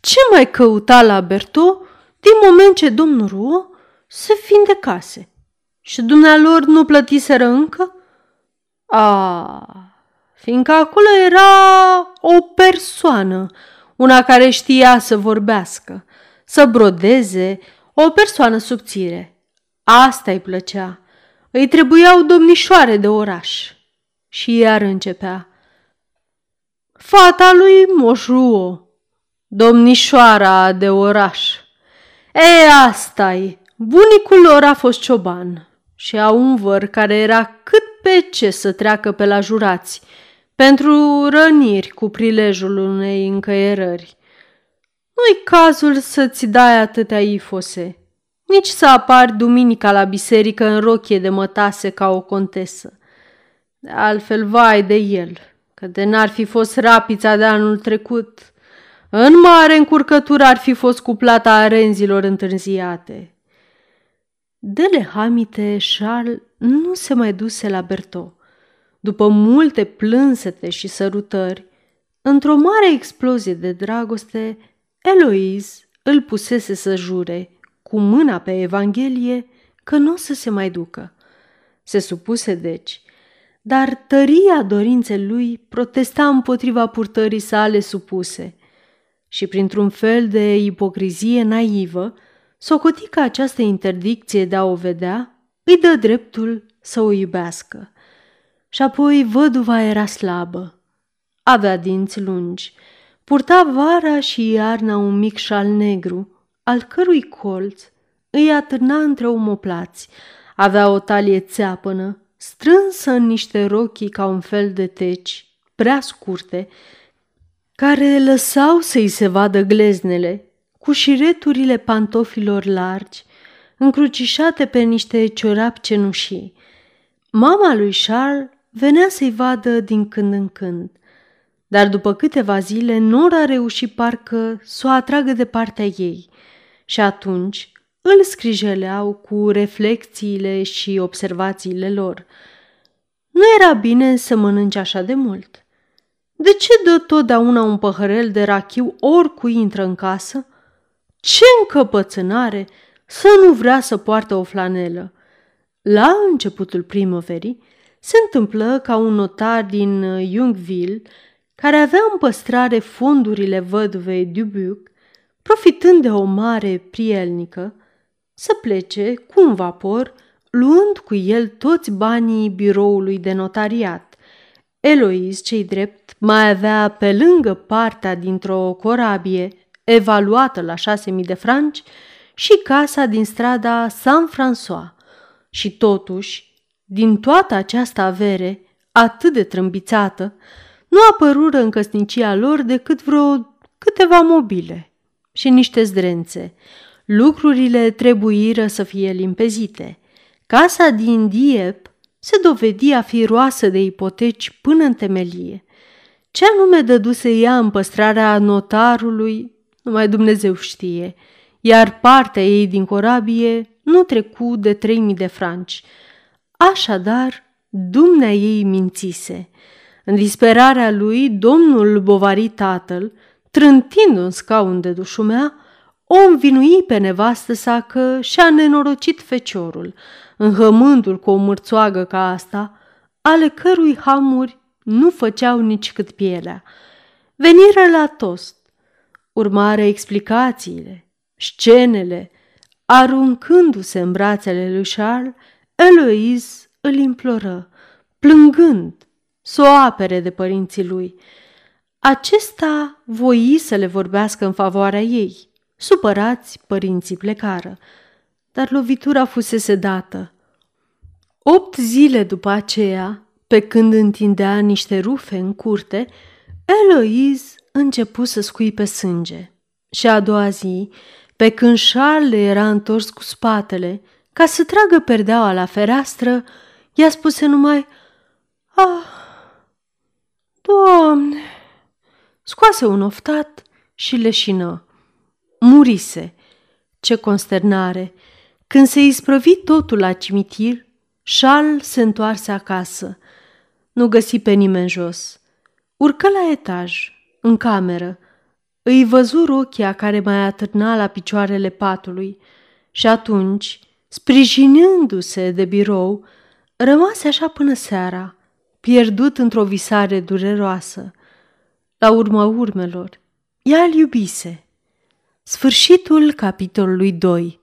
Ce 0.00 0.18
mai 0.30 0.50
căuta 0.50 1.02
la 1.02 1.20
Berto 1.20 1.82
din 2.20 2.32
moment 2.44 2.76
ce 2.76 2.88
domnul 2.88 3.26
Ruo 3.26 3.70
se 4.06 4.32
vindecase? 4.48 5.28
Și 5.80 6.02
dumnealor 6.02 6.64
nu 6.64 6.84
plătiseră 6.84 7.44
încă? 7.44 7.94
A, 8.86 9.77
fiindcă 10.38 10.72
acolo 10.72 11.06
era 11.26 12.12
o 12.20 12.40
persoană, 12.40 13.46
una 13.96 14.22
care 14.22 14.50
știa 14.50 14.98
să 14.98 15.16
vorbească, 15.16 16.04
să 16.44 16.66
brodeze, 16.66 17.58
o 17.94 18.10
persoană 18.10 18.58
subțire. 18.58 19.36
Asta 19.84 20.30
îi 20.30 20.40
plăcea. 20.40 21.00
Îi 21.50 21.68
trebuiau 21.68 22.22
domnișoare 22.22 22.96
de 22.96 23.08
oraș. 23.08 23.72
Și 24.28 24.56
iar 24.56 24.80
începea. 24.80 25.48
Fata 26.92 27.52
lui 27.54 27.84
Moșruo, 27.96 28.88
domnișoara 29.46 30.72
de 30.72 30.90
oraș. 30.90 31.54
E, 32.32 32.70
asta 32.88 33.34
-i. 33.34 33.58
Bunicul 33.76 34.40
lor 34.42 34.64
a 34.64 34.74
fost 34.74 35.00
cioban 35.00 35.68
și 35.94 36.18
a 36.18 36.30
un 36.30 36.56
văr 36.56 36.86
care 36.86 37.14
era 37.14 37.44
cât 37.62 37.82
pe 38.02 38.28
ce 38.30 38.50
să 38.50 38.72
treacă 38.72 39.12
pe 39.12 39.26
la 39.26 39.40
jurați– 39.40 40.00
pentru 40.64 41.28
răniri 41.28 41.88
cu 41.88 42.08
prilejul 42.08 42.76
unei 42.76 43.28
încăierări. 43.28 44.16
Nu-i 45.14 45.42
cazul 45.44 45.94
să-ți 45.94 46.46
dai 46.46 46.80
atâtea 46.80 47.20
ifose, 47.20 47.96
nici 48.44 48.66
să 48.66 48.86
apari 48.86 49.36
duminica 49.36 49.92
la 49.92 50.04
biserică 50.04 50.64
în 50.64 50.80
rochie 50.80 51.18
de 51.18 51.28
mătase 51.28 51.90
ca 51.90 52.10
o 52.10 52.20
contesă. 52.20 52.98
De 53.78 53.90
altfel, 53.90 54.46
vai 54.46 54.82
de 54.82 54.94
el, 54.94 55.32
că 55.74 55.86
de 55.86 56.04
n-ar 56.04 56.28
fi 56.28 56.44
fost 56.44 56.76
rapița 56.76 57.36
de 57.36 57.44
anul 57.44 57.78
trecut, 57.78 58.52
în 59.10 59.40
mare 59.40 59.76
încurcătură 59.76 60.44
ar 60.44 60.56
fi 60.56 60.74
fost 60.74 61.00
cu 61.00 61.14
plata 61.14 61.54
arenzilor 61.54 62.22
întârziate. 62.22 63.34
Dele 64.58 65.08
Hamite, 65.12 65.76
Charles 65.98 66.40
nu 66.56 66.94
se 66.94 67.14
mai 67.14 67.32
duse 67.32 67.68
la 67.68 67.80
Bertot. 67.80 68.37
După 69.00 69.28
multe 69.28 69.84
plânsete 69.84 70.70
și 70.70 70.88
sărutări, 70.88 71.64
într-o 72.20 72.54
mare 72.54 72.92
explozie 72.92 73.54
de 73.54 73.72
dragoste, 73.72 74.58
Eloise 74.98 75.88
îl 76.02 76.22
pusese 76.22 76.74
să 76.74 76.96
jure, 76.96 77.50
cu 77.82 78.00
mâna 78.00 78.38
pe 78.38 78.60
Evanghelie, 78.60 79.46
că 79.84 79.96
nu 79.96 80.12
o 80.12 80.16
să 80.16 80.34
se 80.34 80.50
mai 80.50 80.70
ducă. 80.70 81.12
Se 81.82 81.98
supuse 81.98 82.54
deci, 82.54 83.02
dar 83.62 83.94
tăria 83.94 84.62
dorinței 84.66 85.26
lui 85.26 85.58
protesta 85.68 86.28
împotriva 86.28 86.86
purtării 86.86 87.38
sale 87.38 87.80
supuse 87.80 88.56
și 89.28 89.46
printr-un 89.46 89.88
fel 89.88 90.28
de 90.28 90.56
ipocrizie 90.56 91.42
naivă 91.42 92.14
socoti 92.58 93.08
că 93.08 93.20
această 93.20 93.62
interdicție 93.62 94.44
de 94.44 94.56
a 94.56 94.64
o 94.64 94.74
vedea 94.74 95.42
îi 95.62 95.78
dă 95.78 95.96
dreptul 96.00 96.66
să 96.80 97.00
o 97.00 97.12
iubească. 97.12 97.92
Și 98.68 98.82
apoi 98.82 99.26
văduva 99.30 99.80
era 99.80 100.06
slabă. 100.06 100.78
Avea 101.42 101.76
dinți 101.76 102.20
lungi. 102.20 102.72
Purta 103.24 103.70
vara 103.74 104.20
și 104.20 104.50
iarna 104.50 104.96
un 104.96 105.18
mic 105.18 105.36
șal 105.36 105.66
negru, 105.66 106.32
al 106.62 106.82
cărui 106.82 107.22
colț 107.22 107.82
îi 108.30 108.52
atârna 108.52 108.96
între 108.96 109.26
omoplați. 109.26 110.08
Avea 110.56 110.88
o 110.88 110.98
talie 110.98 111.40
țeapănă, 111.40 112.18
strânsă 112.36 113.10
în 113.10 113.26
niște 113.26 113.64
rochii 113.64 114.08
ca 114.08 114.26
un 114.26 114.40
fel 114.40 114.72
de 114.72 114.86
teci, 114.86 115.46
prea 115.74 116.00
scurte, 116.00 116.68
care 117.74 118.18
lăsau 118.18 118.80
să-i 118.80 119.08
se 119.08 119.26
vadă 119.26 119.60
gleznele, 119.60 120.44
cu 120.78 120.92
șireturile 120.92 121.76
pantofilor 121.76 122.64
largi, 122.64 123.24
încrucișate 123.76 124.66
pe 124.66 124.78
niște 124.78 125.26
ciorapi 125.26 125.80
cenușii. 125.80 126.52
Mama 127.30 127.74
lui 127.74 127.92
Charles 128.06 128.48
venea 128.78 129.06
să-i 129.08 129.30
vadă 129.30 129.80
din 129.80 130.08
când 130.08 130.32
în 130.32 130.48
când, 130.48 130.90
dar 131.66 131.88
după 131.88 132.14
câteva 132.14 132.58
zile 132.58 132.98
Nora 132.98 133.44
reuși 133.44 133.86
parcă 133.86 134.60
să 134.62 134.86
o 134.86 134.90
atragă 134.90 135.32
de 135.32 135.44
partea 135.44 135.84
ei 135.84 136.28
și 136.84 137.00
atunci 137.00 137.72
îl 138.00 138.22
scrijeleau 138.22 139.12
cu 139.14 139.50
reflecțiile 139.50 140.62
și 140.62 140.98
observațiile 141.00 141.90
lor. 141.90 142.26
Nu 143.30 143.42
era 143.60 143.72
bine 143.72 144.16
să 144.16 144.36
mănânci 144.36 144.76
așa 144.76 145.02
de 145.02 145.14
mult. 145.14 145.66
De 146.36 146.50
ce 146.52 146.68
dă 146.84 146.98
totdeauna 147.06 147.62
un 147.62 147.78
păhărel 147.78 148.30
de 148.30 148.42
rachiu 148.42 148.94
oricui 149.00 149.54
intră 149.54 149.84
în 149.84 149.94
casă? 149.94 150.46
Ce 151.20 151.44
încăpățânare 151.60 152.66
să 153.06 153.28
nu 153.44 153.52
vrea 153.52 153.80
să 153.80 153.96
poarte 153.96 154.34
o 154.34 154.42
flanelă! 154.42 155.12
La 155.82 156.12
începutul 156.30 156.82
primăverii 156.82 157.62
se 158.00 158.16
întâmplă 158.24 158.78
ca 158.78 158.96
un 158.96 159.14
notar 159.14 159.64
din 159.64 160.02
Youngville, 160.02 161.02
care 161.54 161.76
avea 161.76 162.00
în 162.12 162.18
păstrare 162.18 162.78
fondurile 162.78 163.60
văduvei 163.60 164.26
Dubuc, 164.26 164.90
profitând 165.42 166.02
de 166.02 166.10
o 166.10 166.22
mare 166.24 166.86
prielnică, 166.90 167.74
să 168.34 168.52
plece 168.60 169.14
cu 169.14 169.40
un 169.40 169.54
vapor, 169.54 170.14
luând 170.50 170.98
cu 171.04 171.14
el 171.14 171.48
toți 171.48 171.90
banii 171.90 172.48
biroului 172.48 173.18
de 173.18 173.32
notariat. 173.32 174.14
Eloise, 174.80 175.42
cei 175.42 175.64
drept, 175.64 176.14
mai 176.18 176.50
avea 176.50 176.88
pe 176.88 177.12
lângă 177.12 177.54
partea 177.54 178.14
dintr-o 178.14 178.72
corabie, 178.72 179.48
evaluată 179.84 180.60
la 180.60 180.74
șase 180.74 181.10
mii 181.10 181.24
de 181.24 181.34
franci, 181.34 181.82
și 182.34 182.60
casa 182.64 183.06
din 183.06 183.24
strada 183.24 183.86
Saint-François. 183.88 184.94
Și 185.50 185.76
totuși, 185.76 186.47
din 186.90 187.16
toată 187.16 187.54
această 187.54 188.00
avere, 188.00 188.60
atât 188.92 189.32
de 189.32 189.42
trâmbițată, 189.42 190.34
nu 190.88 190.98
apărură 191.10 191.58
în 191.58 191.70
căsnicia 191.70 192.34
lor 192.34 192.62
decât 192.62 193.02
vreo 193.02 193.54
câteva 193.78 194.20
mobile 194.20 194.92
și 195.32 195.48
niște 195.48 195.82
zdrențe, 195.82 196.54
Lucrurile 197.08 197.90
trebuiră 197.90 198.66
să 198.66 198.82
fie 198.82 199.10
limpezite. 199.10 199.98
Casa 200.46 200.90
din 200.90 201.28
Diep 201.28 201.90
se 202.18 202.38
dovedi 202.42 202.92
a 202.92 203.02
fi 203.02 203.24
roasă 203.24 203.68
de 203.68 203.82
ipoteci 203.82 204.58
până 204.60 204.84
în 204.84 204.94
temelie. 204.94 205.64
Ce 206.30 206.44
anume 206.54 206.80
dăduse 206.80 207.30
ea 207.30 207.58
în 207.58 207.70
păstrarea 207.70 208.38
notarului, 208.38 209.52
numai 209.82 210.08
Dumnezeu 210.08 210.54
știe, 210.54 211.14
iar 211.60 212.00
partea 212.00 212.44
ei 212.44 212.66
din 212.66 212.84
corabie 212.84 213.68
nu 213.82 214.02
trecu 214.02 214.56
de 214.56 214.74
trei 214.74 214.98
mii 214.98 215.14
de 215.14 215.26
franci. 215.26 215.82
Așadar, 216.58 217.42
dumnea 217.68 218.32
ei 218.32 218.64
mințise. 218.64 219.48
În 220.04 220.14
disperarea 220.14 220.90
lui, 220.90 221.30
domnul 221.30 222.00
Bovari 222.00 222.48
tatăl, 222.48 223.12
trântind 223.50 224.16
un 224.16 224.30
scaun 224.30 224.80
de 224.80 224.92
dușumea, 224.92 225.54
o 226.04 226.16
învinui 226.28 226.82
pe 226.82 226.96
nevastă 226.96 227.52
sa 227.52 227.80
că 227.80 228.20
și-a 228.20 228.50
nenorocit 228.50 229.20
feciorul, 229.20 229.94
înhămându-l 230.36 231.18
cu 231.18 231.30
o 231.30 231.36
mârțoagă 231.36 232.04
ca 232.04 232.30
asta, 232.30 232.78
ale 233.20 233.48
cărui 233.48 233.96
hamuri 233.96 234.58
nu 234.82 235.10
făceau 235.10 235.60
nici 235.60 235.92
cât 235.92 236.10
pielea. 236.10 236.62
Veniră 237.34 237.98
la 237.98 238.06
tost, 238.06 238.56
urmare 239.32 239.86
explicațiile, 239.86 241.08
scenele, 241.36 242.30
aruncându-se 242.84 244.00
în 244.00 244.12
brațele 244.12 244.70
lui 244.72 244.84
Charles, 244.84 245.34
Eloise 245.86 246.70
îl 246.80 246.94
imploră, 246.94 247.68
plângând, 248.18 248.94
să 249.42 249.62
o 249.62 249.66
apere 249.66 250.20
de 250.20 250.30
părinții 250.30 250.84
lui. 250.84 251.14
Acesta 251.98 253.02
voi 253.04 253.58
să 253.58 253.74
le 253.76 253.86
vorbească 253.86 254.44
în 254.44 254.52
favoarea 254.52 255.00
ei, 255.00 255.48
Supărați, 255.80 256.58
părinții 256.66 257.16
plecară, 257.16 257.78
dar 258.52 258.70
lovitura 258.70 259.24
fusese 259.24 259.74
dată. 259.74 260.32
Opt 261.38 261.76
zile 261.76 262.24
după 262.24 262.48
aceea, 262.48 263.22
pe 263.46 263.60
când 263.60 263.92
întindea 263.92 264.58
niște 264.58 264.98
rufe 264.98 265.36
în 265.36 265.54
curte, 265.54 266.06
Eloise 266.64 267.54
începu 267.72 268.24
să 268.24 268.40
scuipe 268.40 268.84
sânge. 268.84 269.52
Și 269.90 270.06
a 270.08 270.20
doua 270.20 270.48
zi, 270.48 270.90
pe 271.36 271.48
când 271.48 271.78
Charles 271.92 272.40
era 272.40 272.68
întors 272.68 273.10
cu 273.10 273.22
spatele, 273.22 274.02
ca 274.38 274.46
să 274.46 274.64
tragă 274.64 275.02
perdeaua 275.04 275.52
la 275.52 275.64
fereastră, 275.66 276.44
i-a 276.94 277.10
spuse 277.10 277.46
numai 277.46 277.86
Ah, 278.74 279.04
Doamne! 280.60 281.40
Scoase 282.42 282.86
un 282.86 283.02
oftat 283.02 283.62
și 283.94 284.16
leșină 284.16 284.84
murise. 285.60 286.34
Ce 287.00 287.16
consternare! 287.16 288.14
Când 288.66 288.86
se 288.86 289.00
isprăvi 289.00 289.56
totul 289.56 289.98
la 289.98 290.12
cimitir, 290.12 290.86
Charles 291.40 291.88
se 291.88 292.02
întoarse 292.02 292.52
acasă. 292.52 293.18
Nu 293.92 294.08
găsi 294.08 294.38
pe 294.38 294.52
nimeni 294.52 294.88
jos. 294.88 295.40
Urcă 295.96 296.28
la 296.28 296.50
etaj, 296.50 297.12
în 297.40 297.56
cameră. 297.56 298.18
Îi 298.82 299.04
văzu 299.04 299.44
rochia 299.44 299.92
care 299.92 300.20
mai 300.20 300.44
atârna 300.44 300.96
la 300.96 301.06
picioarele 301.06 301.68
patului 301.68 302.38
și 302.90 303.06
atunci, 303.06 303.80
sprijinându-se 304.08 305.50
de 305.50 305.64
birou, 305.64 306.24
rămase 306.76 307.28
așa 307.28 307.48
până 307.48 307.74
seara, 307.74 308.36
pierdut 308.80 309.38
într-o 309.38 309.64
visare 309.64 310.20
dureroasă. 310.20 311.10
La 311.98 312.10
urma 312.10 312.44
urmelor, 312.44 313.20
ea 313.62 313.82
îl 313.82 313.92
iubise– 313.94 314.62
Sfârșitul 315.48 316.32
capitolului 316.32 317.12
2 317.12 317.60